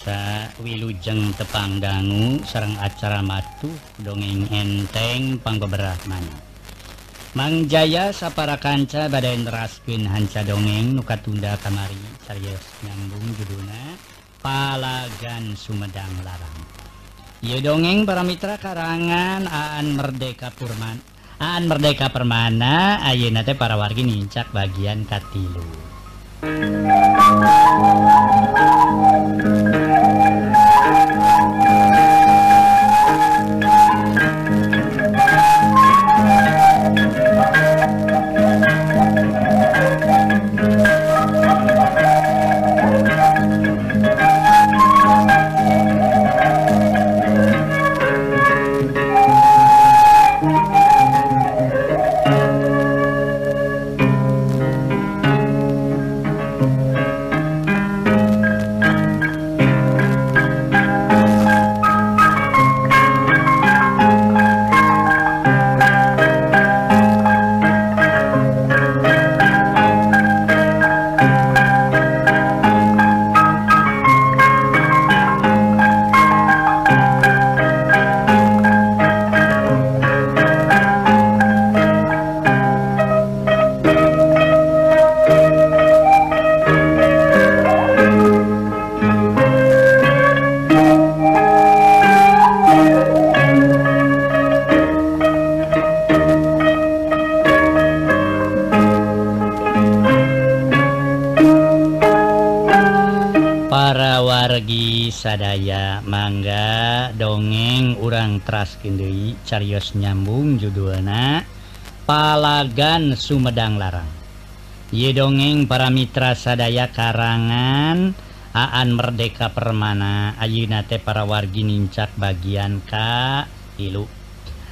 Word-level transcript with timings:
Sa 0.00 0.48
Wilujeng 0.64 1.36
Tepang 1.36 1.76
Dangu 1.76 2.40
Serang 2.48 2.72
acara 2.80 3.20
matu 3.20 3.68
dongeng 4.00 4.48
enteng 4.48 5.36
Panggoberatmana 5.44 6.40
Mang 7.36 7.68
Jaya 7.68 8.08
sapara 8.08 8.56
kanca 8.56 9.12
badai 9.12 9.36
neraskin 9.44 10.08
hanca 10.08 10.40
dongeng 10.40 10.96
nuka 10.96 11.20
tunda 11.20 11.52
kamari 11.60 12.00
serius 12.24 12.64
nyambung 12.80 13.28
judulna 13.36 14.00
Palagan 14.40 15.52
Sumedang 15.52 16.24
Larang. 16.24 16.64
Ye 17.44 17.60
dongeng 17.60 18.08
para 18.08 18.24
mitra 18.24 18.56
karangan 18.56 19.44
Aan 19.44 20.00
Merdeka 20.00 20.48
Purman 20.48 20.96
Aan 21.36 21.68
Merdeka 21.68 22.08
Permana 22.08 23.04
Ayeuna 23.04 23.44
teh 23.44 23.52
para 23.52 23.76
wargi 23.76 24.00
nincak 24.00 24.48
bagian 24.48 25.04
katilu. 25.04 25.68
Dewi 108.80 109.36
Carios 109.44 109.92
nyambung 109.92 110.56
judulna 110.56 111.44
Palagan 112.08 113.12
Sumedang 113.12 113.76
Larang. 113.76 114.08
Ye 114.88 115.12
dongeng 115.12 115.68
para 115.68 115.92
mitra 115.92 116.32
sadaya 116.32 116.88
karangan 116.88 118.16
Aan 118.50 118.88
Merdeka 118.96 119.52
Permana 119.52 120.34
Ayunate 120.40 120.98
para 120.98 121.28
wargi 121.28 121.62
nincak 121.62 122.10
bagian 122.16 122.80
Ka 122.88 123.44
Ilu. 123.76 124.08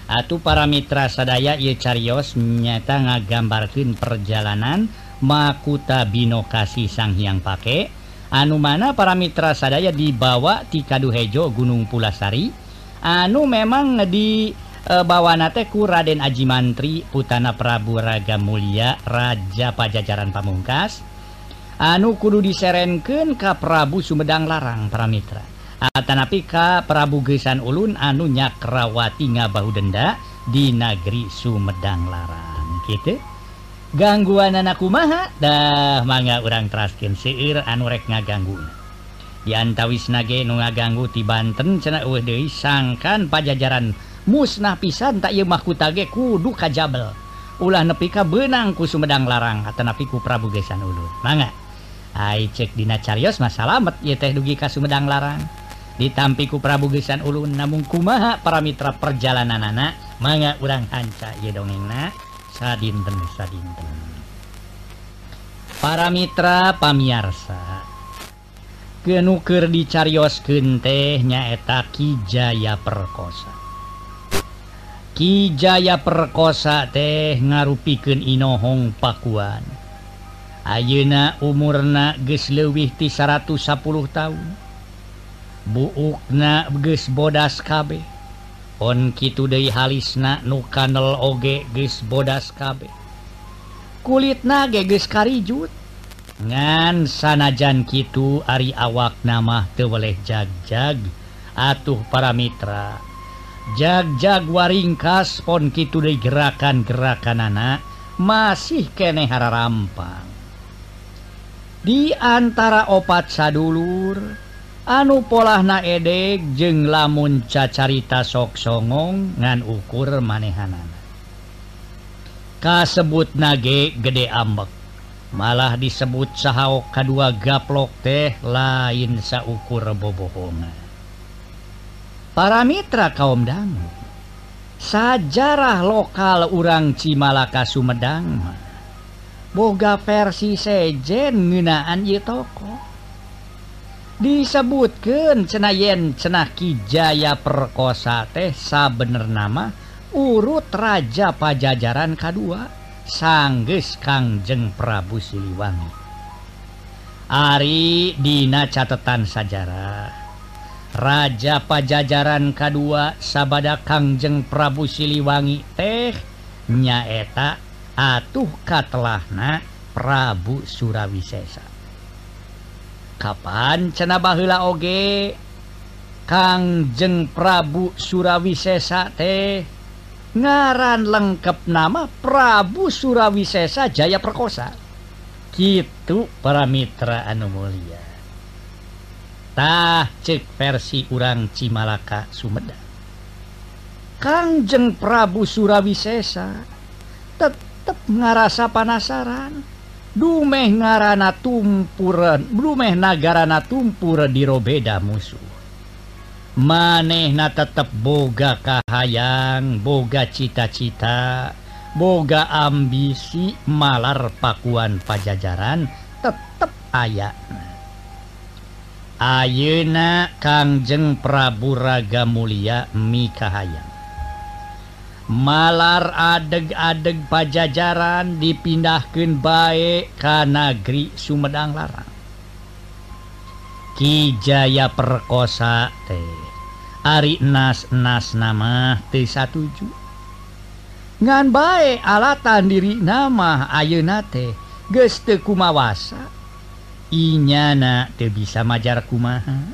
Atuh 0.08 0.40
para 0.40 0.64
mitra 0.64 1.06
sadaya 1.12 1.54
Ye 1.60 1.76
Carios 1.76 2.32
nyata 2.34 2.96
ngagambarkan 3.04 3.94
perjalanan 3.94 4.88
Makuta 5.20 6.08
Binokasi 6.08 6.88
Sang 6.88 7.12
Hyang 7.12 7.44
Pake. 7.44 7.92
Anu 8.32 8.56
mana 8.56 8.96
para 8.96 9.12
mitra 9.12 9.52
sadaya 9.52 9.92
dibawa 9.92 10.64
ti 10.64 10.80
Kaduhejo 10.80 11.52
Gunung 11.52 11.84
Pulasari 11.88 12.67
anu 13.02 13.46
memang 13.46 14.02
di 14.08 14.50
e, 14.84 14.94
bawanateku 15.04 15.86
Raden 15.86 16.22
Aji 16.22 16.44
Mantri 16.48 17.02
Putana 17.06 17.54
Prabu 17.54 17.98
Raga 17.98 18.38
Mulia 18.38 18.98
Raja 19.06 19.74
Pajajaran 19.74 20.34
Pamungkas. 20.34 21.04
Anu 21.78 22.18
kudu 22.18 22.42
diserenken 22.42 23.38
Ka 23.38 23.54
Prabu 23.54 24.02
Sumedang 24.02 24.50
Larang 24.50 24.90
para 24.90 25.06
Mitra 25.06 25.58
Atanapi 25.78 26.42
Ka 26.42 26.82
Prabu 26.82 27.22
Gesan 27.22 27.62
Ulun 27.62 27.94
anu 27.94 28.26
nyakrawati 28.26 29.30
ngabahu 29.38 29.70
denda 29.70 30.18
di 30.50 30.74
negeri 30.74 31.30
Sumedang 31.30 32.10
Larang 32.10 32.82
gitu. 32.90 33.14
Gangguan 33.94 34.58
anakku 34.58 34.90
maha 34.92 35.32
dah 35.40 36.02
manga 36.04 36.42
orang 36.44 36.68
traskin 36.68 37.16
seir 37.16 37.62
anurek 37.62 38.04
ngaganggu. 38.10 38.77
diantawis 39.46 40.10
nage 40.10 40.42
nu 40.42 40.58
ngaganggu 40.58 41.10
ti 41.12 41.22
Banten 41.22 41.78
cena 41.78 42.02
deui 42.02 42.50
sangkan 42.50 43.30
pajajaran. 43.30 43.94
Musnah 44.28 44.76
pisan 44.76 45.24
tak 45.24 45.32
ieu 45.32 45.48
mahku 45.48 45.72
tage 45.72 46.04
kudu 46.10 46.52
kajabel. 46.52 47.16
Ulah 47.58 47.82
nepi 47.82 48.06
ka 48.06 48.22
beunang 48.22 48.76
ku 48.76 48.86
Sumedang 48.86 49.26
larang 49.26 49.66
atau 49.66 49.82
napiku 49.82 50.22
Prabu 50.22 50.46
Gesan 50.52 50.78
Ulun 50.78 51.10
mangga. 51.26 51.50
Hai 52.14 52.46
cek 52.52 52.76
dina 52.78 53.02
carios 53.02 53.42
mah 53.42 53.50
salamet 53.50 53.98
ieu 54.04 54.14
teh 54.14 54.30
dugi 54.30 54.54
ka 54.54 54.70
Sumedang 54.70 55.10
larang. 55.10 55.42
Ditampi 55.98 56.46
ku 56.46 56.62
Prabu 56.62 56.86
Gesan 56.92 57.24
Ulun 57.26 57.56
namun 57.58 57.82
kumaha 57.82 58.38
para 58.38 58.62
mitra 58.62 58.94
perjalanan 58.94 59.64
anak 59.64 59.98
manga 60.22 60.54
urang 60.62 60.86
hanca 60.92 61.34
ieu 61.42 61.50
dongengna 61.50 62.14
sadinten 62.52 63.16
sadinten. 63.32 63.96
Para 65.82 66.12
mitra 66.12 66.76
pamiarsa. 66.76 67.87
genuker 69.06 69.70
dicarios 69.70 70.42
kentehnyaeta 70.42 71.86
Kijaya 71.94 72.74
perkosa. 72.82 73.54
Kijaya 75.14 76.02
perkosa 76.02 76.86
teh 76.90 77.38
ngarupiken 77.38 78.22
Inohong 78.22 78.94
Pakuan. 78.98 79.62
Ayeuna 80.66 81.38
umurna 81.40 82.18
geus 82.22 82.50
lewih 82.50 82.92
ti 82.92 83.08
110 83.08 83.56
tahun 84.10 84.46
buukna 85.68 86.68
geus 86.80 87.06
bodas 87.12 87.60
kabeh. 87.62 88.02
On 88.78 89.10
kitu 89.10 89.50
deui 89.50 89.70
halisna 89.74 90.38
nu 90.46 90.62
kanel 90.70 91.18
oge 91.18 91.66
geus 91.74 92.02
bodas 92.06 92.50
kabeh. 92.54 92.90
Kulit 94.02 94.42
nage 94.42 94.82
geus 94.86 95.06
karijut. 95.10 95.70
ngan 96.38 97.10
sanajan 97.10 97.82
Kitu 97.82 98.46
Ari 98.46 98.70
awak 98.74 99.18
nama 99.26 99.66
teweleh 99.74 100.14
jagjag 100.22 101.02
atuh 101.58 101.98
para 102.06 102.30
Mitra 102.30 103.02
jagjag 103.74 104.46
waringkas 104.46 105.42
pon 105.42 105.68
Kitu 105.74 106.00
di 106.00 106.16
gerakan-gerakan 106.16 107.42
anak 107.42 107.78
masih 108.18 108.90
kenehara 108.98 109.52
rampang. 109.52 110.26
Di 111.78 112.10
antara 112.16 112.90
opat 112.90 113.30
sadulur 113.30 114.18
anu 114.88 115.22
pola 115.26 115.62
na 115.62 115.78
edek 115.84 116.58
jeng 116.58 116.88
lamun 116.90 117.46
cacarita 117.46 118.26
sok 118.26 118.58
songong 118.58 119.38
ngan 119.38 119.62
ukur 119.62 120.18
manehanan 120.18 120.90
kasebut 122.58 123.38
nage 123.38 123.94
gede 124.02 124.26
ambek. 124.26 124.77
malah 125.32 125.76
disebut 125.76 126.32
sahau 126.36 126.84
kedua 126.88 127.32
gaplok 127.36 127.92
teh 128.00 128.36
lain 128.40 129.20
saukur 129.20 129.84
bobohongan 129.92 130.76
para 132.32 132.64
mitra 132.64 133.12
kaum 133.12 133.44
dangu 133.44 133.98
sajarah 134.78 135.82
lokal 135.82 136.54
urang 136.54 136.94
Cimalaka 136.94 137.66
Sumedang. 137.66 138.38
Boga 139.50 139.98
versi 139.98 140.54
sejen 140.54 141.50
ngenaan 141.50 142.06
ye 142.06 142.22
toko. 142.22 142.78
Disebutkan 144.18 145.46
cenayen 145.46 146.14
cenah 146.14 146.50
Kijaya 146.54 147.38
perkosa 147.38 148.26
teh 148.30 148.54
sabener 148.54 149.30
nama 149.30 149.70
urut 150.14 150.66
raja 150.74 151.30
pajajaran 151.30 152.18
kedua 152.18 152.77
sangges 153.08 153.96
Kangjeng 153.96 154.76
Prabu 154.76 155.16
Siliwangi. 155.16 155.88
Ari 157.32 158.12
Dina 158.20 158.68
catatan 158.68 159.24
sajarah. 159.24 160.12
Raja 160.92 161.60
Pajajaran 161.64 162.52
K2 162.52 162.80
Sabada 163.16 163.80
Kangjeng 163.80 164.44
Prabu 164.44 164.84
Siliwangi 164.84 165.64
teh 165.72 166.12
nyaeta 166.68 167.56
atuh 167.96 168.48
katelahna 168.64 169.64
Prabu 169.96 170.64
Surawisesa. 170.68 171.64
Kapan 173.16 173.90
cena 173.96 174.20
bahla 174.20 174.68
oge? 174.68 175.32
Kangjeng 176.28 177.32
Prabu 177.32 177.96
Surawisesa 177.96 179.12
teh 179.16 179.77
ngaran 180.36 181.08
lengkap 181.08 181.64
nama 181.64 182.04
Prabu 182.08 182.92
Surawisesa 182.92 183.88
Jaya 183.88 184.20
perkosa. 184.20 184.72
Gitu 185.54 186.28
para 186.44 186.68
Mitra 186.68 187.24
anu 187.24 187.48
Muliatah 187.50 188.06
cek 190.22 190.44
versi 190.54 191.02
urang 191.10 191.50
Cimalaka 191.50 192.30
Sumeda 192.30 192.76
Kangjeng 194.18 194.94
Prabu 194.94 195.42
Surawisesa 195.46 196.62
tetap 197.38 197.98
ngarasa 198.10 198.66
panasaran. 198.70 199.62
Dumeh 200.18 200.74
ngarana 200.74 201.30
tumpuran 201.30 202.42
Blumeh 202.50 202.98
nagarana 202.98 203.62
tumpur 203.62 204.26
dirobeda 204.26 204.98
musuh. 204.98 205.57
Maneh 206.58 207.30
na 207.30 207.54
tetap 207.54 207.86
bogakahhaang 208.02 209.78
boga 209.78 210.26
cita-cita 210.26 211.54
boga 211.94 212.50
ambisi 212.50 213.54
malar 213.70 214.34
pakuan 214.42 214.98
pajajaran 214.98 215.86
tetap 216.18 216.74
aya. 216.90 217.30
Ayeuna 219.18 220.30
Kangjeng 220.38 221.18
Praburaga 221.18 222.22
Mulia 222.26 222.90
Mikahayang 222.94 223.90
malar 225.28 226.10
adeg-adeg 226.10 227.28
pajajaran 227.28 228.40
dipindahkan 228.40 229.38
baik 229.38 230.16
Kanagri 230.16 231.12
Sumedang 231.14 231.76
Larang. 231.76 232.08
Kijaya 233.98 234.88
perkosa 234.94 235.92
teh 236.06 236.47
Ari 237.06 237.38
nas-nas 237.42 238.34
nama 238.34 238.98
T17 239.10 239.86
ngan 241.18 241.50
baik 241.50 241.98
alatan 242.06 242.70
diri 242.70 242.94
nama 242.94 243.66
ayeunate 243.74 244.54
geste 244.86 245.42
kumawasa. 245.42 246.30
Inyana 247.08 248.12
te 248.20 248.28
bisa 248.28 248.62
majar 248.62 249.02
kumaha. 249.08 249.64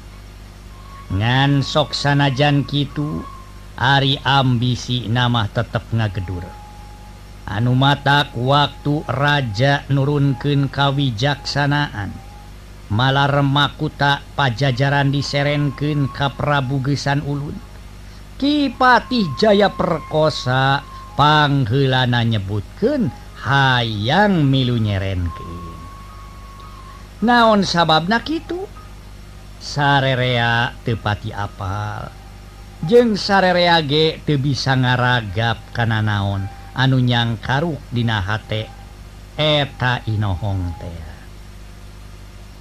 Ngan 1.10 1.66
sok 1.66 1.92
sanajan 1.92 2.62
kitu 2.64 3.26
Ari 3.74 4.22
ambisi 4.22 5.10
nama 5.10 5.50
tetap 5.50 5.90
ngagedur. 5.90 6.46
Anu 7.44 7.74
matak 7.74 8.30
waktu 8.38 9.02
raja 9.10 9.82
nurunken 9.90 10.70
kawijaksanaan. 10.70 12.23
malah 12.92 13.30
remmakuta 13.30 14.24
pajajaran 14.34 15.12
diserenken 15.14 16.10
kaprabugesan 16.12 17.24
Ulun. 17.24 17.56
Kipatih 18.34 19.38
Jaya 19.38 19.70
perkosa 19.70 20.82
panghelana 21.14 22.26
nyebutken 22.26 23.14
hayang 23.46 24.42
milu 24.50 24.76
nyerenken 24.76 25.74
naon 27.24 27.64
sababnak 27.64 28.28
itu 28.28 28.68
sarerea 29.56 30.76
tepati 30.84 31.32
apal. 31.32 32.12
Jeng 32.84 33.16
sarereage 33.16 34.20
te 34.28 34.36
bisa 34.36 34.76
ngaragap 34.76 35.72
kana 35.72 36.04
naon? 36.04 36.44
Anu 36.76 37.00
nyang 37.00 37.40
karuk 37.40 37.80
dinahate 37.88 38.68
eta 39.38 40.04
inohong 40.04 40.74
tea 40.76 41.13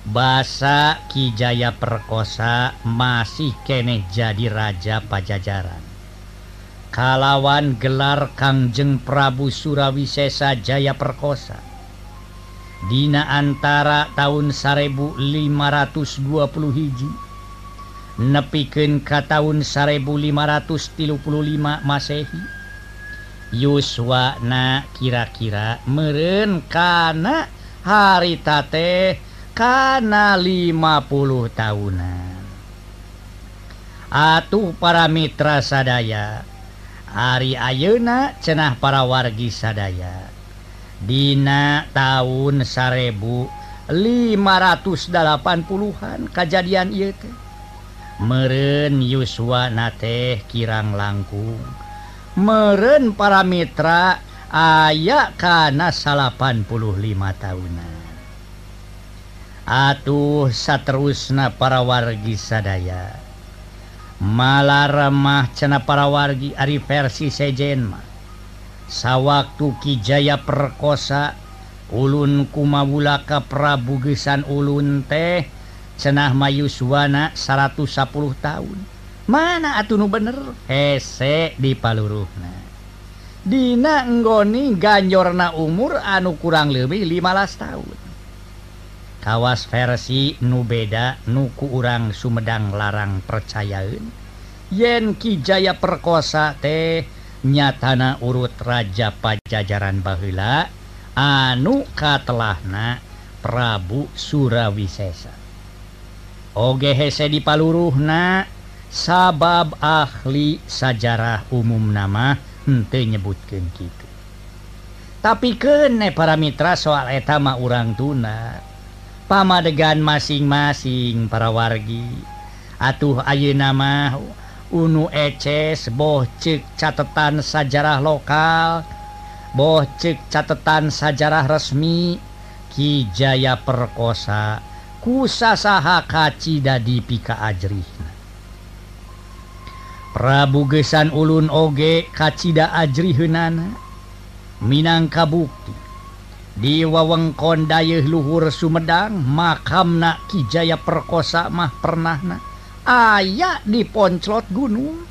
basa 0.03 0.99
Kijaya 1.07 1.71
perkosa 1.79 2.75
masih 2.83 3.55
kene 3.63 4.03
jadi 4.11 4.51
raja 4.51 4.99
pajajaran. 4.99 5.79
Kalawan 6.93 7.79
gelar 7.81 8.35
Kangjeng 8.37 9.01
Prabu 9.01 9.49
Surawisesa 9.49 10.59
Jaya 10.61 10.93
perkosa. 10.93 11.57
Dina 12.91 13.31
antara 13.31 14.11
tahun 14.13 14.51
1520 14.51 15.17
hiji 16.75 17.09
nepiken 18.19 19.01
ka 19.01 19.25
tahun 19.25 19.63
1535 19.65 21.17
Masehi 21.81 22.41
Yuswana 23.55 24.83
kira-kira 24.99 25.79
merenkana 25.87 27.47
haritate 27.87 29.22
karena 29.53 30.37
50 30.37 31.53
tahunan. 31.53 32.41
Atuh 34.13 34.77
para 34.77 35.09
Mitra 35.09 35.57
sadaya 35.65 36.45
Ari 37.13 37.53
Ayeuna 37.53 38.33
cenah 38.41 38.81
para 38.81 39.05
wargi 39.05 39.53
sadaya. 39.53 40.33
Dina 40.97 41.85
tahun 41.93 42.65
sarebu 42.65 43.45
580-an 43.85 46.33
kejadian 46.33 46.89
I 46.89 47.13
meren 48.17 49.05
Yuswa 49.05 49.69
teh 50.01 50.41
kirang 50.49 50.97
langkung. 50.97 51.61
Meren 52.33 53.13
para 53.13 53.45
Mitra 53.45 54.17
aya 54.49 55.29
ayakkana 55.29 55.93
85 55.93 56.65
tahunan. 57.37 57.92
Atuh 59.63 60.51
saterusna 60.51 61.55
para 61.55 61.79
wargi 61.79 62.35
sadaya. 62.35 63.15
Malaremah 64.19 65.55
cena 65.55 65.79
para 65.83 66.03
wargi 66.11 66.51
Ari 66.55 66.83
versi 66.83 67.31
sejenmah 67.31 68.03
sawwaktu 68.91 69.71
Kijaya 69.79 70.39
perkosa 70.43 71.39
Ulun 71.95 72.47
kumabulaka 72.51 73.39
Prabugisan 73.43 74.43
Ulun 74.51 75.07
teh 75.07 75.47
cenah 75.95 76.35
Mayuswana 76.35 77.31
110 77.31 77.87
tahun. 78.43 78.77
Mana 79.31 79.79
atuh 79.79 79.95
nu 79.95 80.11
bener? 80.11 80.35
Hesek 80.67 81.55
di 81.55 81.71
paluruhna 81.71 82.51
Dina 83.43 84.03
enggoni 84.03 84.75
ganjorna 84.75 85.55
umur 85.55 85.99
anu 86.03 86.35
kurang 86.35 86.71
lebih 86.71 87.07
15 87.07 87.63
tahun. 87.63 88.02
kawas 89.23 89.71
versi 89.71 90.35
nu 90.43 90.67
beda 90.67 91.23
nuku 91.31 91.71
urang 91.71 92.11
Sumedang 92.11 92.75
larang 92.75 93.23
percayaun 93.23 94.11
yen 94.67 95.15
Kijaya 95.15 95.79
perkosa 95.79 96.59
teh 96.59 97.07
nyatana 97.47 98.19
urut 98.19 98.51
Raja 98.59 99.15
pajajaran 99.15 100.03
Bahla 100.03 100.67
anu 101.15 101.87
katelahna 101.95 102.99
Prabu 103.39 104.11
Surawisesa. 104.11 105.31
Ogehese 106.59 107.31
di 107.31 107.39
Paluruhna 107.39 108.43
sabab 108.91 109.79
ahli 109.79 110.59
sajarah 110.67 111.47
umum 111.55 111.95
nama 111.95 112.35
ente 112.67 113.03
nyebutkan 113.07 113.67
gitu 113.75 114.07
tapi 115.23 115.55
kene 115.55 116.11
para 116.11 116.35
Mitra 116.35 116.75
soal 116.75 117.15
etama 117.15 117.55
urang 117.55 117.95
tuna. 117.95 118.72
pamadegan 119.33 119.97
masing-masing 119.97 121.25
para 121.25 121.49
wargi. 121.49 122.05
Atuh 122.77 123.17
Ayu 123.25 123.57
nama 123.57 124.13
Unu 124.69 125.09
eces 125.09 125.89
bohcik 125.89 126.61
catatan 126.77 127.41
sajarah 127.41 127.97
lokal 127.97 128.85
bohcik 129.57 130.21
catatan 130.29 130.93
sajarah 130.93 131.49
resmi 131.49 132.21
Kijaya 132.69 133.57
perkosa 133.57 134.61
kusasaha 135.01 136.05
kacita 136.05 136.77
di 136.77 137.01
pika 137.01 137.37
ajri 137.41 137.81
Prabu 140.13 140.69
Gesan 140.69 141.09
Ulun 141.09 141.49
Oge 141.49 142.05
kacita 142.13 142.69
ajri 142.69 143.17
Hunana 143.17 143.73
Minangkabukti 144.61 145.82
di 146.53 146.85
wewengkon 146.85 147.65
Dayuh 147.65 148.05
Luhur 148.05 148.53
Sumedang 148.53 149.17
makamna 149.17 150.21
Kijaya 150.29 150.77
perkosa 150.77 151.49
mah 151.49 151.73
pernah 151.81 152.17
pernahna. 152.17 152.37
Aya 152.83 153.63
di 153.63 153.81
ponclot 153.87 154.51
gunung. 154.51 155.07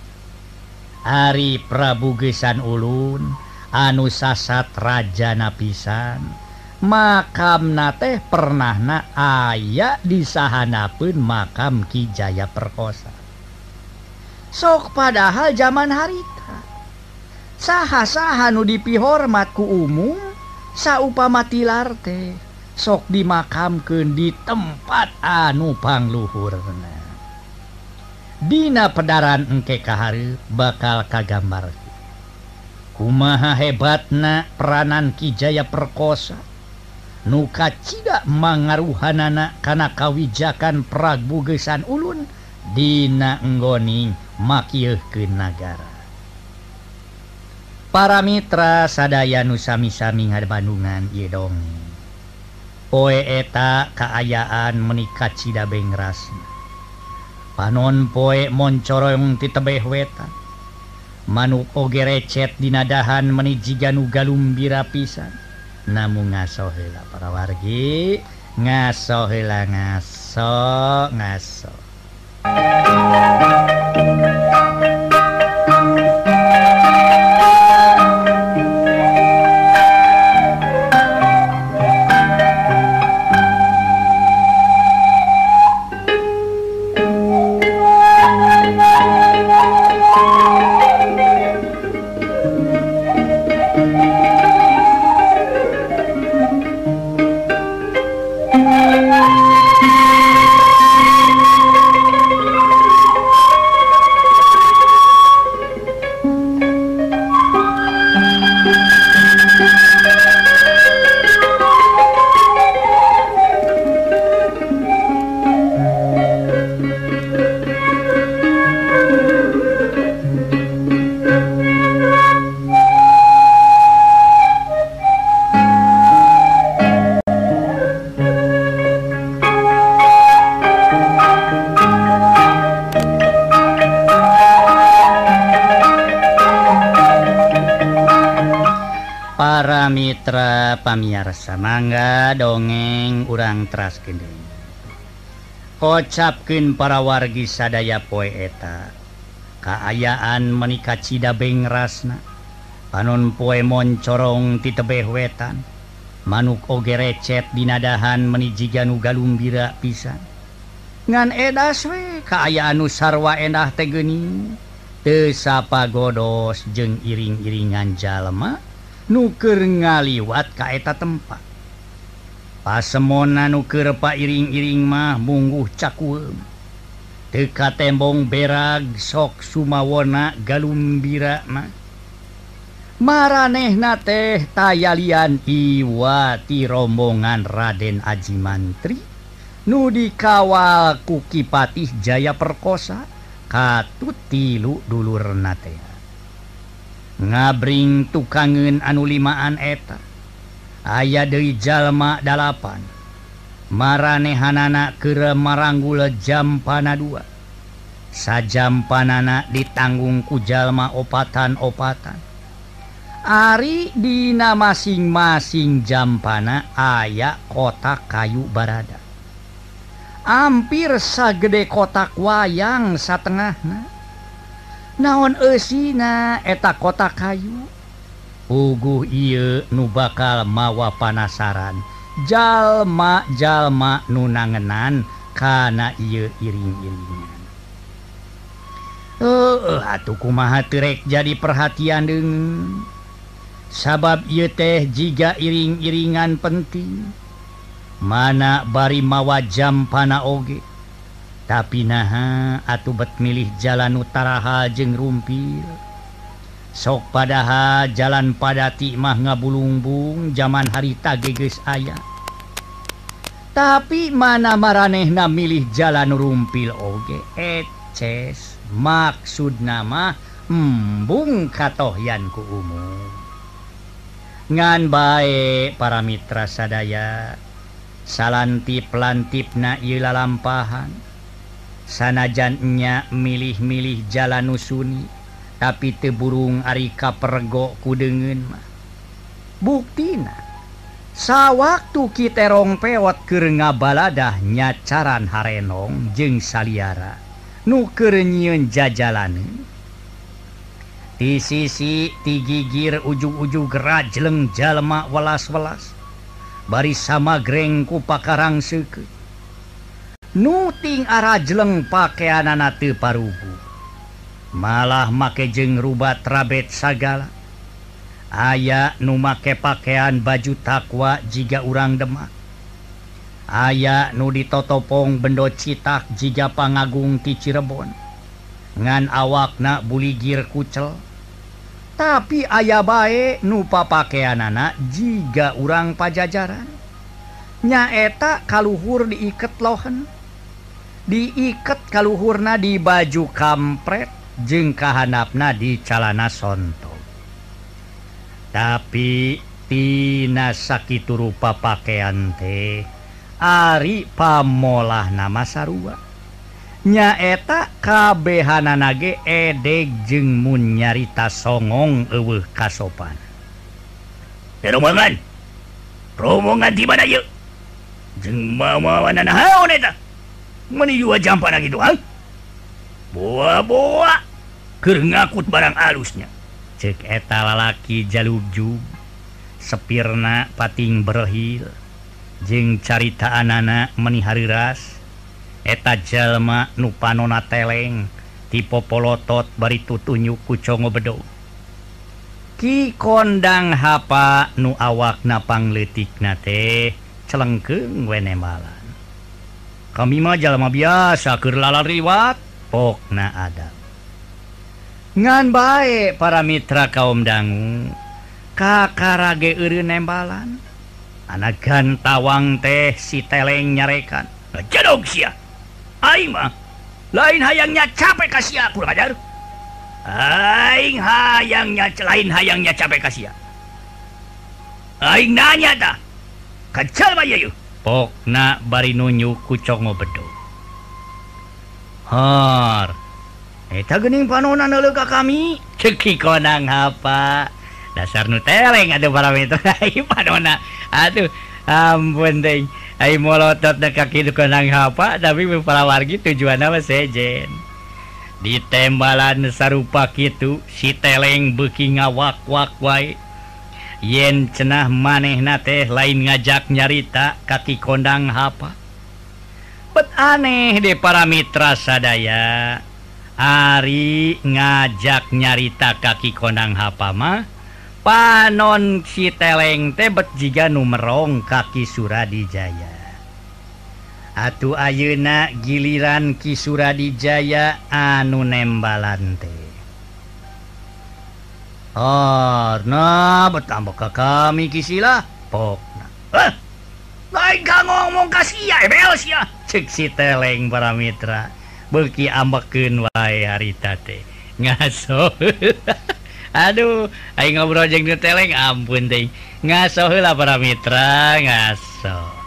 Ari 1.02 1.58
Prabu 1.58 2.14
Gesan 2.14 2.62
Ulun 2.62 3.26
anu 3.72 4.06
sasat 4.06 4.76
Raja 4.76 5.34
Napisan. 5.34 6.20
Makam 6.82 7.78
na 7.78 7.94
teh 7.94 8.18
pernah 8.18 8.74
na 8.74 8.98
aya 9.14 9.98
disahanapun 10.02 11.14
makam 11.18 11.86
Kijaya 11.86 12.50
perkosa. 12.50 13.10
Sok 14.52 14.92
padahal 14.92 15.56
zaman 15.56 15.88
harita. 15.88 16.60
Saha-saha 17.56 18.50
nu 18.50 18.66
dipihormatku 18.66 19.62
umum 19.62 20.18
saupama 20.72 21.44
tilar 21.46 21.92
teh 22.00 22.32
sok 22.72 23.04
dimakamkan 23.12 24.16
di 24.16 24.32
tempat 24.44 25.12
anupang 25.20 26.08
luhur 26.08 26.56
Dina 28.42 28.90
pedaran 28.90 29.46
engke 29.46 29.78
kahari 29.78 30.34
bakal 30.50 31.06
kagambar. 31.06 31.70
Kumaha 32.90 33.54
hebatna 33.54 34.50
peranan 34.58 35.14
Kijaya 35.14 35.62
perkosa? 35.62 36.34
Nuka 37.22 37.70
tidak 37.70 38.26
mangaruhanana 38.26 39.54
karena 39.62 39.94
kawijakan 39.94 40.82
Prabu 40.82 41.46
Gesan 41.46 41.86
Ulun 41.86 42.26
Dina 42.74 43.38
nggoning 43.38 44.10
makieuhkeun 44.42 45.38
nagara. 45.38 45.91
para 47.92 48.24
Mitra 48.24 48.88
sadaya 48.88 49.44
nusami-sami 49.44 50.32
had 50.32 50.48
Bandungan 50.48 51.12
Yedong 51.12 51.54
poe 52.88 53.20
eta 53.20 53.92
keayaan 53.92 54.80
menikat 54.80 55.36
Cida 55.36 55.68
Bengrasna 55.68 56.48
panon 57.54 58.08
poe 58.08 58.48
moncorong 58.48 59.36
ti 59.36 59.52
tebeh 59.52 59.84
wetan 59.84 60.42
manuk 61.28 61.70
oge 61.78 62.02
recet 62.02 62.50
dinadahan 62.58 63.30
menijigan 63.30 63.98
ugalumbira 63.98 64.82
pisan. 64.90 65.30
Namun 65.86 66.30
ngasohela 66.34 67.02
para 67.10 67.30
wargi 67.30 68.22
ngasohela 68.58 69.66
ngaso 69.66 70.54
ngaso. 71.14 71.72
pamiarsa 140.82 141.54
mangga 141.54 142.34
dongeng 142.34 143.30
urang 143.30 143.70
traskening 143.70 144.42
kocapken 145.78 146.74
para 146.74 146.98
wargi 146.98 147.46
sadaya 147.46 148.02
poeta 148.02 149.02
keayaan 149.62 150.50
menikah 150.50 150.98
Cidabeng 150.98 151.70
rasna. 151.70 152.18
Panon 152.92 153.32
poe 153.32 153.62
moncorong 153.64 154.60
titebeh 154.60 155.06
wetan. 155.08 155.64
Manuk 156.28 156.68
oge 156.68 156.94
recet 156.98 157.48
dinadahan 157.56 158.26
menijiganu 158.28 159.00
galumbira 159.00 159.74
pisan. 159.80 160.18
Ngan 161.08 161.34
edas 161.34 161.82
we 161.88 162.22
keayaan 162.22 162.78
nusarwa 162.78 163.34
endah 163.40 163.74
tegeni 163.74 164.54
tesapa 165.02 165.90
godos 165.90 166.62
jeng 166.70 167.00
iring-iringan 167.02 167.98
jalma. 167.98 168.60
nuker 169.10 169.58
ngaliwat 169.58 170.54
kaeta 170.54 170.94
tempat. 170.94 171.42
Pasemona 172.62 173.50
nuker 173.50 173.90
Pak 173.98 174.14
iring-iring 174.14 174.86
mah 174.86 175.18
bungguh 175.18 175.66
cakum 175.74 176.52
teka 177.32 177.72
tembong 177.72 178.28
berag 178.28 179.00
sok 179.00 179.40
Sumawona 179.40 180.36
galumbira 180.44 181.42
mah. 181.48 181.72
Maraneh 183.02 183.74
na 183.74 183.98
teh 183.98 184.46
tayalian 184.54 185.42
iwati 185.42 186.68
rombongan 186.70 187.42
Raden 187.42 187.98
Aji 188.04 188.36
Mantri. 188.38 188.98
Nudi 189.66 190.14
kawal 190.14 191.02
kukipatih 191.02 191.98
Jaya 192.02 192.34
perkosa 192.34 193.06
katut 193.46 194.14
tilu 194.26 194.82
dulur 194.86 195.34
natea 195.38 195.91
ngabring 197.22 198.10
tukangen 198.10 198.82
anu 198.82 199.06
limaan 199.06 199.54
eta. 199.62 200.02
Aya 200.82 201.22
dari 201.22 201.54
Jalma 201.54 202.18
8 202.26 203.70
maranehanana 203.70 204.98
ke 204.98 205.14
maranggula 205.32 206.10
jampana 206.18 206.98
2 206.98 207.32
sajam 208.12 208.84
panana 208.84 209.48
ditanggung 209.48 210.20
kujallma 210.26 210.92
opatan-opatan. 210.92 212.20
Ari 213.22 213.94
Dina 213.94 214.52
masing-masing 214.52 215.86
jampana 215.86 216.68
aya 216.76 217.40
kotak 217.48 218.10
kayu 218.10 218.44
barada. 218.50 219.00
Hampir 220.26 220.98
sagede 220.98 221.66
kotak 221.66 222.14
wayang 222.18 222.94
satengah 222.98 223.58
nah 223.62 223.91
naon 225.00 225.36
esina 225.52 226.40
eta 226.44 226.74
kota 226.76 227.08
kayu? 227.08 227.68
Ugu 228.52 229.08
iye 229.08 229.64
nu 229.72 229.88
bakal 229.88 230.44
mawa 230.44 230.92
panasaran. 230.92 231.80
Jalma-jalma 232.28 234.04
nunangenan 234.12 235.08
kana 235.32 235.96
iye 235.96 236.28
iring-iringan. 236.44 237.40
Uh, 239.22 239.78
kumaha 240.18 240.66
terek 240.66 241.06
jadi 241.06 241.38
perhatian 241.38 242.10
deng 242.10 242.28
sabab 243.70 244.26
ye 244.26 244.50
teh 244.50 244.84
jiga 244.90 245.38
iring-iringan 245.38 246.36
penting. 246.36 247.14
Mana 248.02 248.66
bari 248.66 248.98
mawa 248.98 249.38
jam 249.40 249.86
pana 249.86 250.26
oge? 250.26 250.58
tapi 251.52 251.84
naha 251.84 252.64
atubat 252.64 253.20
milih 253.20 253.52
jalan 253.60 254.00
utaraha 254.00 254.72
jeung 254.72 254.96
rumpil. 254.96 255.60
Sok 256.72 257.12
padaha 257.12 257.84
jalan 257.92 258.32
pada 258.32 258.72
timah 258.72 259.20
ngabulungbung 259.20 260.32
zaman 260.32 260.72
harita 260.72 261.12
geges 261.20 261.60
ayah 261.68 262.00
tapi 263.52 264.08
mana 264.08 264.56
maraneh 264.56 265.12
na 265.12 265.28
milih 265.28 265.68
jalan 265.76 266.16
rumpil 266.16 266.72
oge 266.72 267.20
eces. 267.36 268.56
Maksud 268.72 269.60
nama 269.60 270.16
embung 270.48 271.52
katohyan 271.52 272.32
ku 272.32 272.40
umum 272.48 273.12
ngan 274.48 274.88
baik 274.88 275.76
para 275.76 276.00
mitra 276.00 276.48
sadaya 276.48 277.36
salanti 278.08 278.80
pelantip 278.80 279.52
na 279.52 279.76
ila 279.84 280.16
lampahan 280.16 281.11
sanajannya 281.92 283.12
milih-milih 283.12 284.08
jalan 284.08 284.48
Nusuni 284.48 285.04
tapi 285.60 285.92
teburung 285.92 286.64
Arika 286.64 287.12
pergo 287.12 287.76
kudengen 287.84 288.48
mah. 288.48 288.64
Buktina 289.60 290.32
sawwaktu 291.12 292.08
Kiterong 292.16 292.80
pewat 292.80 293.28
ke 293.28 293.36
ngabaladah 293.36 294.40
nyacaran 294.40 295.28
Harenong 295.28 296.16
jeng 296.16 296.40
saliara 296.40 297.20
nukernyun 297.68 298.72
jajalan. 298.72 299.38
Di 301.20 301.38
sisi 301.38 302.10
tigigir 302.26 302.98
ujung-ujung 303.06 303.70
gerak 303.70 304.10
jeleng 304.10 304.50
jalma 304.50 305.06
welas-welas 305.12 305.94
baris 306.66 306.98
sama 306.98 307.38
grengku 307.38 308.02
pakarang 308.02 308.58
seke 308.58 309.06
nuting 310.32 311.04
arajleng 311.04 311.84
pakaiananate 311.92 312.96
parugu 312.96 313.52
malah 314.52 315.08
make 315.12 315.48
jeng 315.48 315.80
rubat 315.80 316.24
rabet 316.24 316.68
sagala. 316.68 317.28
Aya 318.32 318.96
nu 319.00 319.20
make 319.20 319.60
pakaian 319.60 320.24
baju 320.24 320.56
takwa 320.64 321.20
jika 321.28 321.60
urang 321.60 322.00
demak. 322.00 322.32
Aya 323.44 324.08
nu 324.16 324.32
ditotopong 324.32 325.20
bendo 325.20 325.44
citak 325.52 326.08
jika 326.16 326.48
pangagung 326.48 327.20
ti 327.20 327.36
Cirebon. 327.36 327.92
Ngan 328.80 329.12
awakna 329.12 329.84
buligir 329.84 330.48
kucel. 330.48 330.96
Tapi 331.92 332.48
aya 332.48 332.80
baik 332.80 333.44
nupa 333.44 333.84
pakaian 333.84 334.40
anak 334.40 334.80
jika 334.88 335.52
urang 335.60 335.92
pajajaran. 335.92 336.64
Nyaeta 337.68 338.48
kalluhur 338.48 339.12
diiket 339.12 339.60
lohen. 339.60 340.08
diiket 341.06 341.90
kalluhurna 341.90 342.58
di 342.58 342.78
baju 342.78 343.28
kampret 343.30 344.10
jengkahanapna 344.38 345.54
di 345.56 345.78
calana 345.82 346.26
sonto. 346.30 346.92
Tapi 348.52 349.40
Tina 349.72 350.52
sakit 350.52 351.08
rupa 351.08 351.56
pakaian 351.56 352.36
teh 352.36 352.84
Ari 353.42 354.04
pamolah 354.04 355.08
nama 355.08 355.42
sarua. 355.48 355.96
Nyaeta 356.82 357.72
kabehana 357.80 358.76
nage 358.76 359.18
edek 359.22 360.06
jengmun 360.06 360.78
nyarita 360.78 361.26
songong 361.26 362.10
eueuh 362.10 362.44
kasopan. 362.54 363.14
Rombongan 364.62 365.32
rombongan 366.22 366.70
di 366.70 366.84
mana 366.86 367.02
yuk 367.02 367.24
jeng 368.22 368.54
mama 368.54 369.08
wanana 369.08 369.32
haon 369.32 369.72
eta! 369.72 370.01
meni 370.72 370.96
juga 370.96 371.20
jampan 371.20 371.60
gitu 371.60 371.76
hal 371.78 372.00
buah-boa 373.12 374.24
ke 374.82 374.98
ngakut 374.98 375.46
barang 375.46 375.76
alusnya. 375.78 376.26
Cek 376.82 377.06
eta 377.06 377.46
lalaki 377.46 378.08
jalubju 378.08 378.80
sepirna 379.62 380.50
pating 380.58 381.06
berhil. 381.06 381.70
Jeng 382.42 382.82
carita 382.82 383.38
anak 383.38 383.94
menihari 383.94 384.50
ras. 384.50 384.98
Eta 385.62 385.94
jalma 385.94 386.74
nupanona 386.74 387.46
teleng. 387.46 388.10
Tipe 388.50 388.82
polotot 388.82 389.46
bari 389.54 389.78
tutunyu 389.86 390.34
kucongo 390.42 390.90
bedo. 390.90 391.22
Ki 392.58 392.98
kondang 392.98 393.70
hapa 393.70 394.50
nu 394.58 394.74
awak 394.74 395.22
napang 395.22 395.70
letik 395.70 396.10
nate 396.18 396.94
celengkeng 397.30 398.10
wene 398.10 398.34
malah 398.34 398.81
kami 399.92 400.24
majalama 400.24 400.72
biasa 400.72 401.36
kerlala 401.38 401.84
riwat 401.84 402.36
pokna 402.72 403.32
ada. 403.32 403.68
Ngan 405.12 405.52
baik 405.52 406.16
para 406.16 406.40
mitra 406.40 406.88
kaum 406.88 407.20
dangu 407.20 407.92
kakarage 408.56 409.52
iri 409.56 409.84
nembalan. 409.84 410.56
Anak 411.28 411.64
gantawang 411.64 412.60
teh 412.60 412.92
si 412.96 413.24
teleng 413.24 413.76
nyarekan. 413.76 414.28
Jadog 414.68 415.04
sia. 415.08 415.32
Aing 416.02 416.32
mah 416.34 416.62
lain 417.12 417.40
hayangnya 417.44 417.84
capek 417.92 418.28
kasih 418.32 418.58
aku 418.72 418.80
ajar 418.88 419.12
aing 420.08 420.96
hayangnya 420.96 421.86
lain 422.00 422.28
hayangnya 422.32 422.72
capek 422.72 423.00
kasih 423.04 423.28
aing 425.04 425.36
nanya 425.36 425.76
dah 425.76 425.96
kacal 426.72 427.12
mah 427.12 427.28
yuk 427.28 427.52
pok 427.82 428.14
na 428.26 428.62
bari 428.62 428.94
nunyu 428.94 429.34
kucongo 429.46 429.92
bedo 429.98 430.24
Hor 432.12 433.02
Eta 433.72 433.96
eh, 433.96 434.00
gening 434.04 434.28
panonan 434.28 434.68
ka 434.92 435.08
kami. 435.08 435.56
Ceki 435.80 436.20
konang 436.20 436.68
apa 436.68 437.48
Dasar 437.96 438.28
nu 438.28 438.36
teleng 438.44 438.92
aduh 438.92 439.08
para 439.08 439.32
metro 439.32 439.56
panona 440.12 440.60
Aduh 440.92 441.32
ampun 441.64 442.44
deng 442.44 442.68
ai 443.00 443.16
molotot 443.16 443.80
na 443.80 443.88
kaki 443.88 444.28
itu 444.28 444.32
konang 444.36 444.68
apa 444.68 445.16
Tapi 445.16 445.48
para 445.64 445.88
wargi 445.88 446.20
tujuan 446.20 446.60
apa 446.60 446.84
sejen. 446.84 447.48
Ditembalan 448.44 449.48
sarupa 449.48 450.04
kitu 450.12 450.60
Si 450.68 450.92
teleng 450.92 451.56
beki 451.56 451.96
ngawak 451.96 452.44
wak 452.44 452.76
wae. 452.76 453.16
yen 454.02 454.50
cenah 454.50 454.90
manehna 454.90 455.62
teh 455.62 455.86
lain 455.86 456.26
ngajak 456.26 456.68
nyarita 456.68 457.38
kaki 457.46 457.78
kondang 457.78 458.28
apa 458.28 458.82
pet 459.92 460.08
aneh 460.16 460.80
de 460.80 460.96
para 460.96 461.28
mitra 461.28 461.76
sadaya. 461.76 462.80
Ari 463.36 464.40
ngajak 464.44 465.32
nyarita 465.32 466.00
kaki 466.00 466.32
kondang 466.32 466.76
apa 466.76 467.12
mah. 467.12 467.44
Panon 468.02 469.06
si 469.06 469.30
teleng 469.30 469.94
tebet 469.94 470.26
jika 470.34 470.66
numerong 470.66 471.46
kaki 471.46 471.86
Suradijaya. 471.86 472.98
Atuh 474.34 474.74
Ayeuna 474.74 475.54
giliran 475.62 476.34
Ki 476.34 476.58
Suradijaya 476.58 477.78
anu 477.92 478.42
nembalante 478.42 479.61
Harna 481.92 483.52
bertambah 483.52 483.92
ke 483.92 484.08
kami 484.16 484.72
kisilah 484.72 485.28
pokna. 485.52 486.08
Eh, 486.32 486.52
lain 487.28 487.60
kang 487.68 487.84
ngomong 487.84 488.32
kasih 488.32 488.64
ya, 488.64 488.80
ebel 488.88 489.12
sih 489.20 489.36
ya. 489.36 489.44
Cek 489.68 489.92
si 489.92 490.08
teleng 490.08 490.72
para 490.72 490.96
mitra. 490.96 491.52
Beki 491.92 492.32
ambekin 492.32 493.04
wae 493.04 493.44
harita 493.44 494.00
teh. 494.00 494.24
Ngaso. 494.56 495.36
Aduh, 496.64 497.12
ayo 497.36 497.48
ngobrol 497.52 497.88
jeng 497.92 498.08
teleng 498.16 498.56
ampun 498.56 499.12
teh. 499.12 499.28
Ngaso 499.60 500.08
lah 500.08 500.32
para 500.32 500.56
mitra, 500.56 501.36
ngaso. 501.44 502.41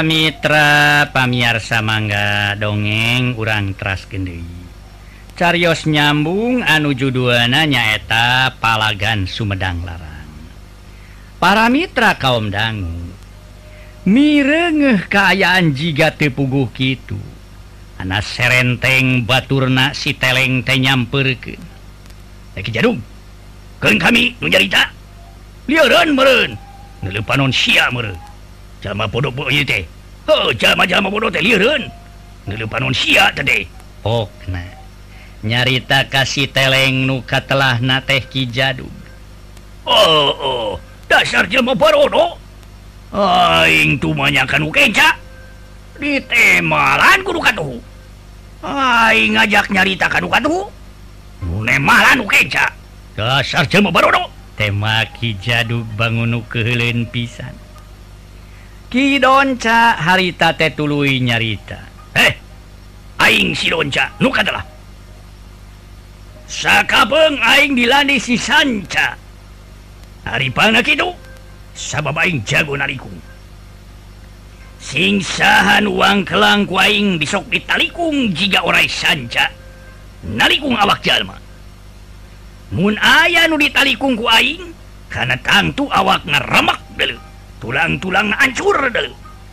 para 0.00 0.08
Mitra 0.08 0.68
pamiarsa 1.12 1.84
mangga 1.84 2.56
dongeng 2.56 3.36
urang 3.36 3.76
traskendi 3.76 4.40
Carios 5.36 5.84
nyambung 5.84 6.64
anu 6.64 6.96
juduana 6.96 7.68
nyaeta 7.68 8.56
palagan 8.64 9.28
Sumedang 9.28 9.84
Larang. 9.84 10.24
Para 11.36 11.68
Mitra 11.68 12.16
kaum 12.16 12.48
dangu 12.48 13.12
mirengeh 14.08 15.04
kaayaan 15.04 15.76
jiga 15.76 16.16
tepuguh 16.16 16.72
kitu. 16.72 17.20
Anak 18.00 18.24
serenteng 18.24 19.28
baturna 19.28 19.92
si 19.92 20.16
teleng 20.16 20.64
teh 20.64 20.80
nyamperkeun. 20.80 21.60
Lagi 22.56 22.72
jadung 22.72 23.04
keun 23.84 24.00
kami 24.00 24.32
nu 24.40 24.48
nyarita. 24.48 24.96
Lieureun 25.68 26.16
meureun 26.16 26.56
neuleuh 27.04 27.52
sia 27.52 27.92
meureun. 27.92 28.29
sama 28.80 29.04
bodoh 29.06 29.32
bodoh 29.32 29.52
teh. 29.64 29.84
Oh 30.28 30.50
jama 30.56 30.88
jama 30.88 31.08
bodoh 31.12 31.28
teh. 31.28 31.40
Liurun 31.44 31.88
nulu 32.48 32.90
sia 32.96 33.30
tadi 33.36 33.68
oh 34.02 34.26
nah 34.48 34.64
nyarita 35.44 36.08
kasih 36.08 36.48
teleng 36.48 37.04
nu 37.04 37.20
telah 37.24 37.76
na 37.84 38.00
teh 38.00 38.24
kijadug 38.24 38.90
oh 39.84 40.32
oh. 40.40 40.70
Dasar 41.10 41.42
jelma 41.50 41.74
barono 41.74 42.38
aing 43.10 43.98
tumanya 43.98 44.46
manyakan 44.46 44.70
ukeca 44.70 45.18
di 45.98 46.22
temalan 46.22 47.18
kudu 47.26 47.42
katuhu. 47.42 47.76
Aing 48.62 49.34
ngajak 49.34 49.74
nyarita 49.74 50.06
kanu 50.06 50.30
katuh 50.30 50.70
nemalan 51.66 52.22
ukeca 52.22 52.70
dasar 53.18 53.66
jelma 53.66 53.90
barono 53.90 54.30
tema 54.54 55.02
ki 55.18 55.34
kijadug 55.34 55.82
bangun 55.98 56.46
kehelen 56.46 57.10
pisan. 57.10 57.50
Kidonca 58.90 59.94
harita 59.94 60.50
teh 60.58 60.74
tulu 60.74 61.06
nyarita. 61.06 61.78
Eh 62.10 62.34
Aing 63.22 63.54
sica 63.54 64.10
adalah 64.18 64.66
sakabeng 66.50 67.38
aing 67.38 67.78
dilani 67.78 68.18
si 68.18 68.34
sanca. 68.34 69.14
Hari 70.26 70.50
pan 70.50 70.74
itu 70.82 71.06
saing 71.70 72.42
jago 72.42 72.74
naiku 72.74 73.06
singsahan 74.82 75.86
uang 75.86 76.26
kelang 76.26 76.66
kuing 76.66 77.14
disok 77.22 77.46
ditalikung 77.46 78.34
jika 78.34 78.66
orai 78.66 78.90
sanca. 78.90 79.46
Nalikung 80.26 80.74
awak 80.74 80.98
jalma. 81.06 81.38
Mu 82.74 82.90
aya 82.98 83.46
nu 83.46 83.54
ditalikung 83.54 84.18
kuing 84.18 84.74
karena 85.06 85.38
tangtu 85.46 85.86
awak 85.94 86.26
ngaremak 86.26 86.82
dulu 86.98 87.29
tulang-tulang 87.60 88.32
ancur 88.34 88.88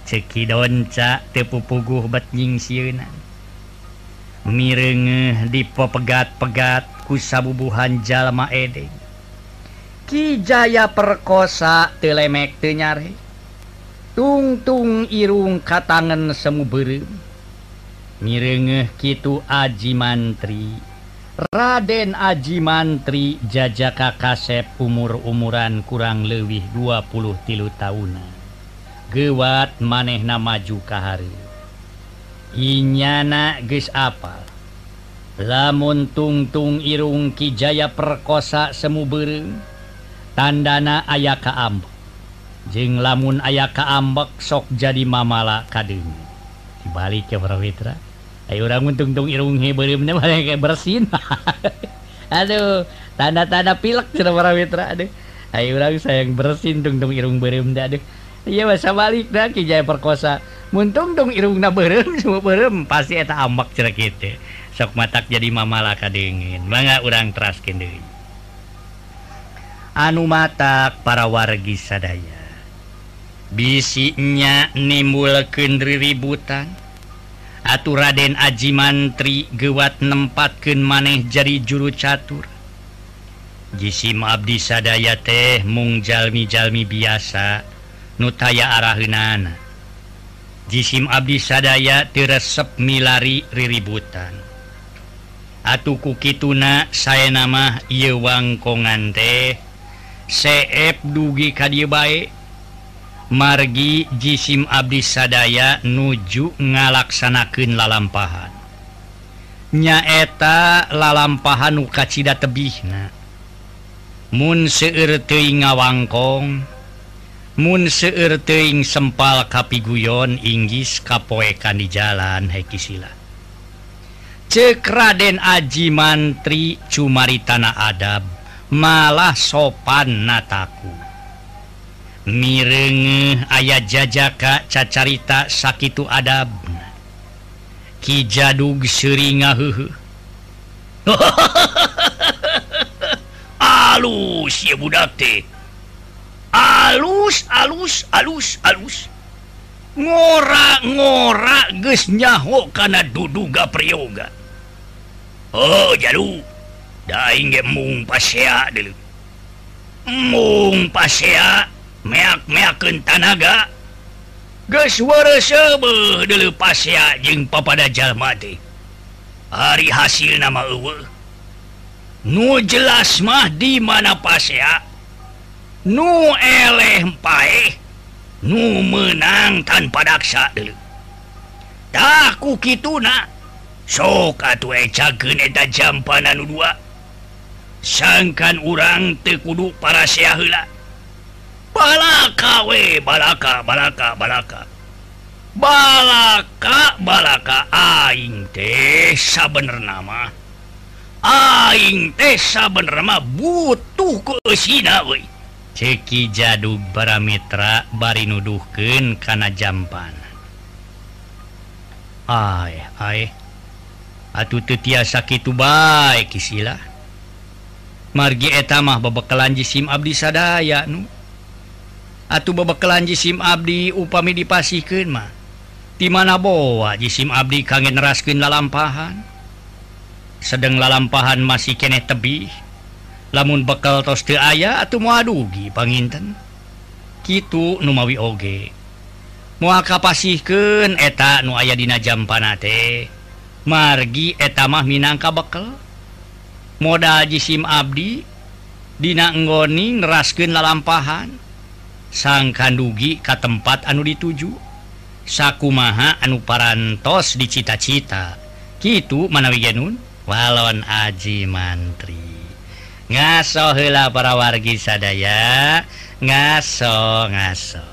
cekidonca 0.07 1.27
tepupuguh 1.35 2.07
batjing 2.07 2.55
siunan 2.55 3.11
mirenge 4.47 5.51
dipo 5.51 5.91
pegat-pegat 5.91 7.03
kusabubuhan 7.03 7.99
jalma 8.01 8.47
edeng 8.47 8.89
Kijaya 10.07 10.87
perkosa 10.87 11.91
telemek 11.99 12.55
tenyare 12.63 13.11
tungtung 14.15 15.03
irung 15.11 15.59
katangan 15.59 16.31
semu 16.31 16.63
berem 16.63 17.27
mirenge 18.17 18.89
kitu 18.97 19.45
aji 19.45 19.93
mantri. 19.93 20.96
Raden 21.37 22.17
Aji 22.17 22.57
Mantri 22.57 23.37
jajaka 23.45 24.17
kasep 24.17 24.65
umur-umuran 24.81 25.85
kurang 25.85 26.25
lebih 26.25 26.65
20 26.73 27.13
tilu 27.45 27.69
tahunan 27.77 28.33
gewat 29.13 29.77
maneh 29.77 30.25
namaju 30.25 30.81
kahari 30.81 31.29
inyana 32.57 33.61
ge 33.61 33.85
apa 33.93 34.41
lamun 35.37 36.09
tungtung 36.09 36.81
irung 36.81 37.29
Kijaya 37.37 37.93
perkosa 37.93 38.73
semu 38.73 39.05
bereng 39.05 39.61
tandana 40.33 41.05
aya 41.05 41.37
kaambek 41.37 41.93
jeng 42.73 42.97
lamun 42.97 43.45
aya 43.45 43.69
kaambek 43.69 44.41
sok 44.41 44.73
jadi 44.73 45.05
mamala 45.05 45.69
kadeng 45.69 46.09
dibalik 46.81 47.29
ke 47.29 47.37
Prawitra 47.37 48.06
Ayo 48.47 48.63
orang 48.63 48.87
untung-tung 48.87 49.27
irung 49.27 49.59
heberim 49.59 50.07
nama 50.07 50.23
kayak 50.23 50.63
bersin. 50.63 51.03
aduh, 52.31 52.87
tanda-tanda 53.19 53.75
pilek 53.75 54.07
cina 54.15 54.31
para 54.31 54.55
mitra. 54.55 54.95
Aduh, 54.95 55.11
ayo 55.51 55.75
orang 55.75 55.99
sayang 55.99 56.31
bersin 56.31 56.79
tungtung 56.79 57.11
irung 57.11 57.43
berim. 57.43 57.75
Aduh, 57.75 57.99
iya 58.47 58.63
masa 58.63 58.95
balik 58.95 59.27
dah 59.27 59.51
kijaya 59.51 59.83
perkosa. 59.83 60.39
Muntung 60.71 61.15
tung 61.15 61.31
irung 61.31 61.59
na 61.59 61.71
berim 61.71 62.19
semua 62.19 62.43
berem 62.47 62.83
pasti 62.87 63.19
eta 63.19 63.35
ambak 63.35 63.71
cina 63.75 63.91
kita. 63.91 64.39
Sok 64.75 64.95
matak 64.95 65.27
jadi 65.27 65.51
mamala 65.51 65.95
kadingin. 65.99 66.63
Mangga 66.67 67.03
orang 67.03 67.35
teraskin 67.35 67.79
deh. 67.83 67.99
Anu 69.97 70.23
matak 70.29 71.01
para 71.01 71.25
wargi 71.25 71.75
sadaya. 71.75 72.47
Bisiknya 73.51 74.69
nimbulkeun 74.75 75.81
ributan. 75.81 76.86
Atuh 77.67 77.99
Raden 77.99 78.39
Aji 78.39 78.71
Mantri 78.71 79.43
gewat 79.51 79.99
nempatkeun 79.99 80.79
maneh 80.79 81.27
jari 81.27 81.59
juru 81.59 81.91
catur. 81.91 82.47
Jisim 83.75 84.23
Abdi 84.23 84.55
sadaya 84.55 85.19
teh 85.19 85.67
mung 85.67 85.99
jalmi-jalmi 85.99 86.87
biasa 86.87 87.67
nutaya 88.23 88.71
araheunana. 88.79 89.51
Jisim 90.71 91.11
Abdi 91.11 91.43
sadaya 91.43 92.07
tiresep 92.07 92.79
milari 92.79 93.43
riributan. 93.51 94.31
Atuh 95.67 95.99
ku 95.99 96.15
kituna 96.15 96.87
saya 96.95 97.27
nama 97.27 97.83
ieu 97.91 98.23
wangkongan 98.23 99.11
teh 99.11 99.59
seep 100.31 101.03
dugi 101.03 101.51
ka 101.51 101.67
dieu 101.67 101.91
margi 103.29 104.07
jisim 104.15 104.63
Abdi 104.67 105.03
sadaya 105.03 105.79
nuju 105.83 106.55
ngalaksanakan 106.59 107.71
lalampahan. 107.75 108.51
Nyaeta 109.75 110.87
lalampahan 110.95 111.75
ukacita 111.79 112.39
tebihna. 112.39 113.11
Mun 114.31 114.71
seueur 114.71 115.19
teuing 115.23 115.63
ngawangkong. 115.63 116.63
Mun 117.57 117.81
seueur 117.89 118.39
teuing 118.39 118.85
sempal 118.85 119.49
kapiguyon 119.49 120.37
inggis 120.45 121.01
kapoekan 121.01 121.81
di 121.81 121.89
jalan 121.89 122.53
hekisila 122.53 123.09
Cek 124.47 124.79
Raden 124.87 125.43
Aji 125.43 125.91
Mantri 125.91 126.79
cumari 126.87 127.43
tanah 127.43 127.75
adab 127.91 128.23
malah 128.71 129.35
sopan 129.35 130.23
nataku. 130.23 131.06
mirenge 132.27 133.39
ayat 133.47 133.87
jajaka 133.87 134.67
cacarita 134.67 135.47
sakit 135.47 136.03
adab. 136.11 136.51
Kijadug 138.03 138.83
seringa 138.85 139.55
alus 143.57 144.55
ya 144.67 144.75
budak 144.75 145.15
teh 145.15 145.41
alus 146.51 147.47
alus 147.47 148.03
alus. 148.11 148.59
Alus 148.61 149.07
ngora-ngora 149.97 151.73
gesnyaho 151.79 152.69
karena 152.75 153.01
duduga 153.07 153.65
priyoga. 153.71 154.29
Oh 155.55 155.95
jalu. 155.95 156.43
Daing 157.07 157.55
mung 157.71 158.03
pasea 158.03 158.67
dulu 158.67 159.07
mung 160.07 160.87
pasea. 160.91 161.76
meak-meakken 162.07 163.03
tanaga 163.03 163.67
geswara 164.71 165.37
selepas 165.43 166.79
jeng 167.23 167.47
papada 167.51 167.91
Jalmati. 167.91 168.59
Hari 169.51 169.87
hasil 169.87 170.39
nama 170.39 170.67
uwe. 170.71 171.17
nu 172.27 172.59
jelas 172.59 173.23
mah 173.23 173.47
di 173.47 173.79
mana 173.79 174.19
pasea 174.19 174.83
nu 175.87 176.35
eleh 176.35 177.07
pae 177.23 177.79
nu 178.43 178.83
menang 178.83 179.63
tanpa 179.63 180.03
daksa 180.03 180.51
dulu. 180.51 180.75
Takku 181.95 182.59
kituna 182.59 183.23
sok 183.87 184.43
atuh 184.43 184.75
ecakeun 184.75 185.39
eta 185.39 185.63
jampana 185.71 186.35
nu 186.35 186.43
dua. 186.43 186.75
Sangkan 187.79 188.59
urang 188.59 189.15
teu 189.23 189.39
para 189.79 190.03
heula. 190.03 190.76
balaka 191.77 192.65
we 192.65 192.97
balaka 192.97 193.61
balaka 193.61 194.17
balaka 194.17 194.61
balaka 195.53 196.97
balaka 196.97 197.57
aing 197.69 198.49
teh 198.49 199.13
sabener 199.13 199.77
nama. 199.77 200.33
Aing 201.21 202.17
teh 202.17 202.37
sabener 202.37 203.01
nama 203.01 203.21
butuh 203.21 204.21
ke 204.25 204.53
sina 204.57 205.05
we. 205.05 205.21
Ceki 205.77 206.33
jadu 206.33 206.81
baramitra 206.89 207.85
bari 207.93 208.25
nuduhkeun 208.25 209.21
kana 209.21 209.53
jampan. 209.53 210.17
Ay 212.25 212.81
ay 212.97 213.29
atuh 214.33 214.65
teu 214.65 214.81
tiasa 214.81 215.21
kitu 215.29 215.53
bae 215.53 216.25
kisila. 216.25 216.73
Margi 218.17 218.49
eta 218.49 218.81
mah 218.81 218.97
babakelan 218.97 219.53
jisim 219.53 219.85
abdi 219.85 220.17
sadaya 220.17 220.89
nu. 220.89 221.05
Atuh 222.27 222.51
bebekelan 222.51 223.07
jisim 223.07 223.39
Abdi 223.39 223.95
upami 223.95 224.35
dipasikan 224.35 225.07
mah. 225.07 225.29
Di 225.97 226.11
mana 226.11 226.35
bowa 226.35 226.99
jisim 226.99 227.31
Abdi 227.31 227.63
kangen 227.63 227.95
raskin 227.95 228.43
lalampahan? 228.43 229.23
Sedang 230.43 230.75
lalampahan 230.77 231.39
masih 231.39 231.79
kene 231.79 232.03
tebih. 232.03 232.51
Lamun 233.31 233.63
bekal 233.63 234.03
tos 234.03 234.23
te 234.27 234.35
ayah 234.35 234.83
atau 234.83 234.99
mau 234.99 235.15
adugi 235.15 235.71
panginten. 235.71 236.35
Kitu 237.23 237.79
Numawi 237.83 238.15
oge. 238.19 238.71
Muaka 239.57 239.97
pasihken 239.97 241.01
eta 241.01 241.41
nu 241.41 241.57
aya 241.57 241.73
dina 241.73 241.97
jam 241.97 242.29
panate 242.29 243.09
margi 243.65 244.37
etamah 244.37 244.85
minangka 244.85 245.33
bekal 245.33 245.75
modal 246.77 247.25
jisim 247.25 247.65
Abdi 247.65 248.37
Dina 248.97 249.29
nggoni 249.29 250.01
neraskin 250.01 250.49
lalampahan. 250.49 251.29
sangkan 252.11 252.77
dugi 252.77 253.19
ke 253.19 253.35
tempat 253.37 253.87
anu 253.87 254.03
dituju. 254.03 254.51
Saku 255.27 255.71
maha 255.71 256.15
anu 256.23 256.39
parantos 256.39 257.35
di 257.35 257.51
cita-cita 257.51 258.39
gitu 258.79 259.27
manawigenun 259.27 259.99
walon 260.29 260.85
aji 260.87 261.49
mantri. 261.49 262.15
Ngaso 263.07 263.71
hela 263.75 264.11
para 264.11 264.35
wargi 264.35 264.75
sadaya. 264.75 265.83
Ngaso 266.19 267.31
ngaso. 267.31 267.83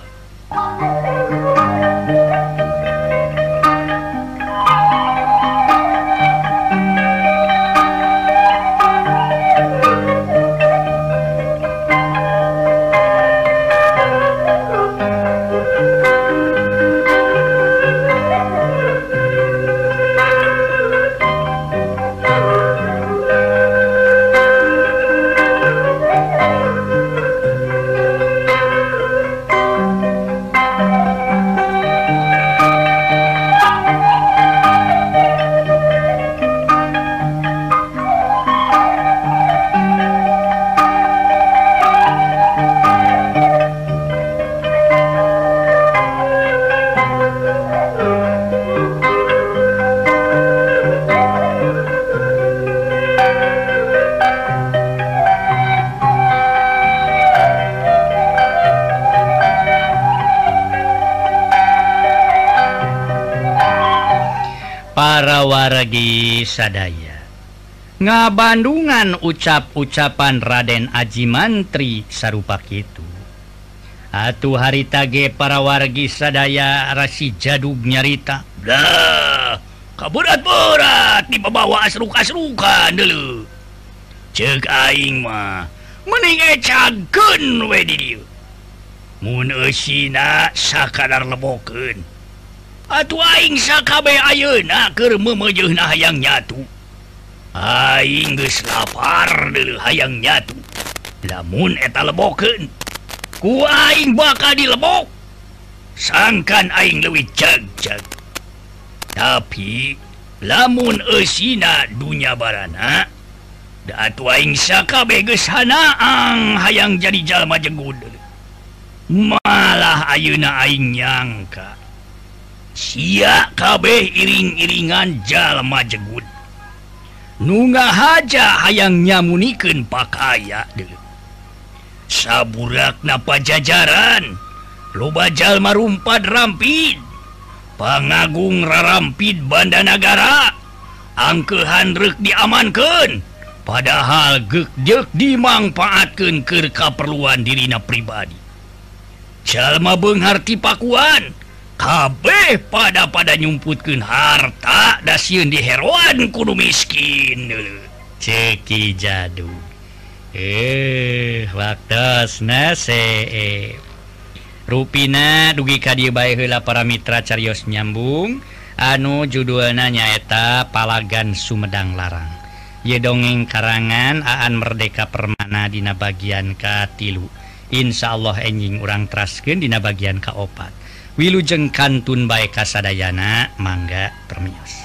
para-wargi 65.14 66.42
sadaya. 66.42 67.22
Nga 68.02 68.34
Bandungan 68.34 69.14
ucap-ucapan 69.22 70.42
Raden 70.42 70.90
Aji 70.90 71.30
Mantri 71.30 72.02
sarupa 72.10 72.58
itu 72.66 73.06
Atuh 74.10 74.58
hari 74.58 74.82
tage 74.82 75.30
para 75.30 75.62
wargi 75.62 76.10
sadaya 76.10 76.90
rasi 76.98 77.30
jadug 77.38 77.78
nyarita. 77.86 78.42
Dah 78.58 79.54
kaburat-burat 79.94 81.30
di 81.30 81.38
pembawa 81.38 81.86
asruk-asrukan 81.86 82.98
dulu. 82.98 83.46
Cek 84.34 84.66
aing 84.66 85.22
mah 85.22 85.70
mending 86.10 86.58
ecagen 86.58 87.70
we 87.70 87.86
di 87.86 87.96
dia. 88.02 88.22
Mun 89.22 89.54
eusina 89.54 90.50
sakadar 90.58 91.22
lebokeun. 91.22 92.13
Atuhing 92.84 93.56
sakab 93.56 94.04
ayeuna 94.04 94.76
ah, 94.76 94.86
keur 94.92 95.16
memejeuna 95.16 95.88
hayang 95.88 96.20
nyatu. 96.20 96.60
Aing 97.56 98.36
geus 98.36 98.60
lapar 98.68 99.54
deuleu 99.56 99.80
hayang 99.80 100.20
nyatu. 100.20 100.52
Lamun 101.24 101.80
eta 101.80 102.04
lebokeun, 102.04 102.68
ku 103.40 103.64
aing 103.64 104.12
bakal 104.12 104.52
dilebok. 104.52 105.08
Sangkan 105.96 106.68
aing 106.76 107.00
leuwih 107.00 107.24
jag-jag. 107.32 108.04
Tapi 109.14 109.96
lamun 110.44 111.00
eusina 111.08 111.88
dunya 111.88 112.36
barana, 112.36 113.08
Datu 113.84 114.28
aing 114.28 114.56
sakabeh 114.56 115.24
geus 115.24 115.44
hanaang 115.48 116.56
hayang 116.56 116.96
jadi 117.00 117.20
jalma 117.20 117.56
jegud. 117.56 117.96
Malah 119.08 120.08
ayeuna 120.08 120.64
aing 120.64 120.96
nyangka. 120.96 121.83
Sia 122.74 123.54
kabeh 123.54 124.10
iring-iringan 124.10 125.22
jalma 125.22 125.86
jegud 125.86 126.26
nunga 127.38 127.86
haja 127.90 128.66
hayang 128.66 129.06
nyamuniken 129.06 129.86
pakaya 129.86 130.66
de 130.74 130.86
saburak 132.10 132.98
napa 133.02 133.42
jajaran? 133.42 134.38
Loba 134.94 135.26
jalma 135.34 135.74
rumpad 135.74 136.22
rampid. 136.22 137.02
Pangagung 137.74 138.62
rarampid 138.62 139.42
Bandanagara 139.50 140.54
angkehanrek 141.18 142.14
diamankan 142.22 143.18
padahal 143.66 144.46
gekjek 144.46 145.10
dimangfaatkan 145.10 146.46
ke 146.46 146.70
kaperluan 146.70 147.42
dirina 147.42 147.82
pribadi. 147.82 148.38
Jalma 149.42 149.98
Benghati 149.98 150.54
Pakuan. 150.54 151.43
kabeh 151.74 152.58
pada 152.70 153.10
pada 153.10 153.34
nyumputkan 153.34 154.00
harta 154.00 155.02
dasyun 155.02 155.50
di 155.50 155.58
heroan 155.60 156.30
kudu 156.30 156.54
miskin. 156.54 157.50
Ceki 158.18 158.94
jadu. 158.96 159.50
Eh 160.34 161.46
waktu 161.54 162.26
nase 162.42 163.06
eh. 163.30 163.78
ruina 164.64 165.54
dugi 165.54 165.78
ka 165.78 165.94
dia 165.94 166.10
baiklah 166.10 166.64
para 166.64 166.82
mitra 166.82 167.22
carios 167.22 167.66
nyambung. 167.70 168.42
Anu 168.74 169.22
judulna 169.30 169.86
nyaeta 169.86 170.74
palagan 170.74 171.30
Sumedang 171.30 171.94
Larang. 171.94 172.26
Ye 172.82 172.98
dongeng 172.98 173.46
karangan 173.46 174.26
aan 174.26 174.58
merdeka 174.58 175.08
permana 175.08 175.72
dina 175.72 175.96
bagian 175.96 176.52
katilu 176.52 177.24
Insya 177.72 178.12
Allah 178.12 178.44
enjing 178.44 178.84
urang 178.84 179.08
trasken 179.08 179.64
dina 179.64 179.80
bagian 179.80 180.20
kaopat 180.20 180.83
wilujeng 181.14 181.70
Kantun 181.70 182.26
Baik 182.26 182.58
Kasadayana 182.58 183.54
mangga 183.62 184.10
permios. 184.26 184.83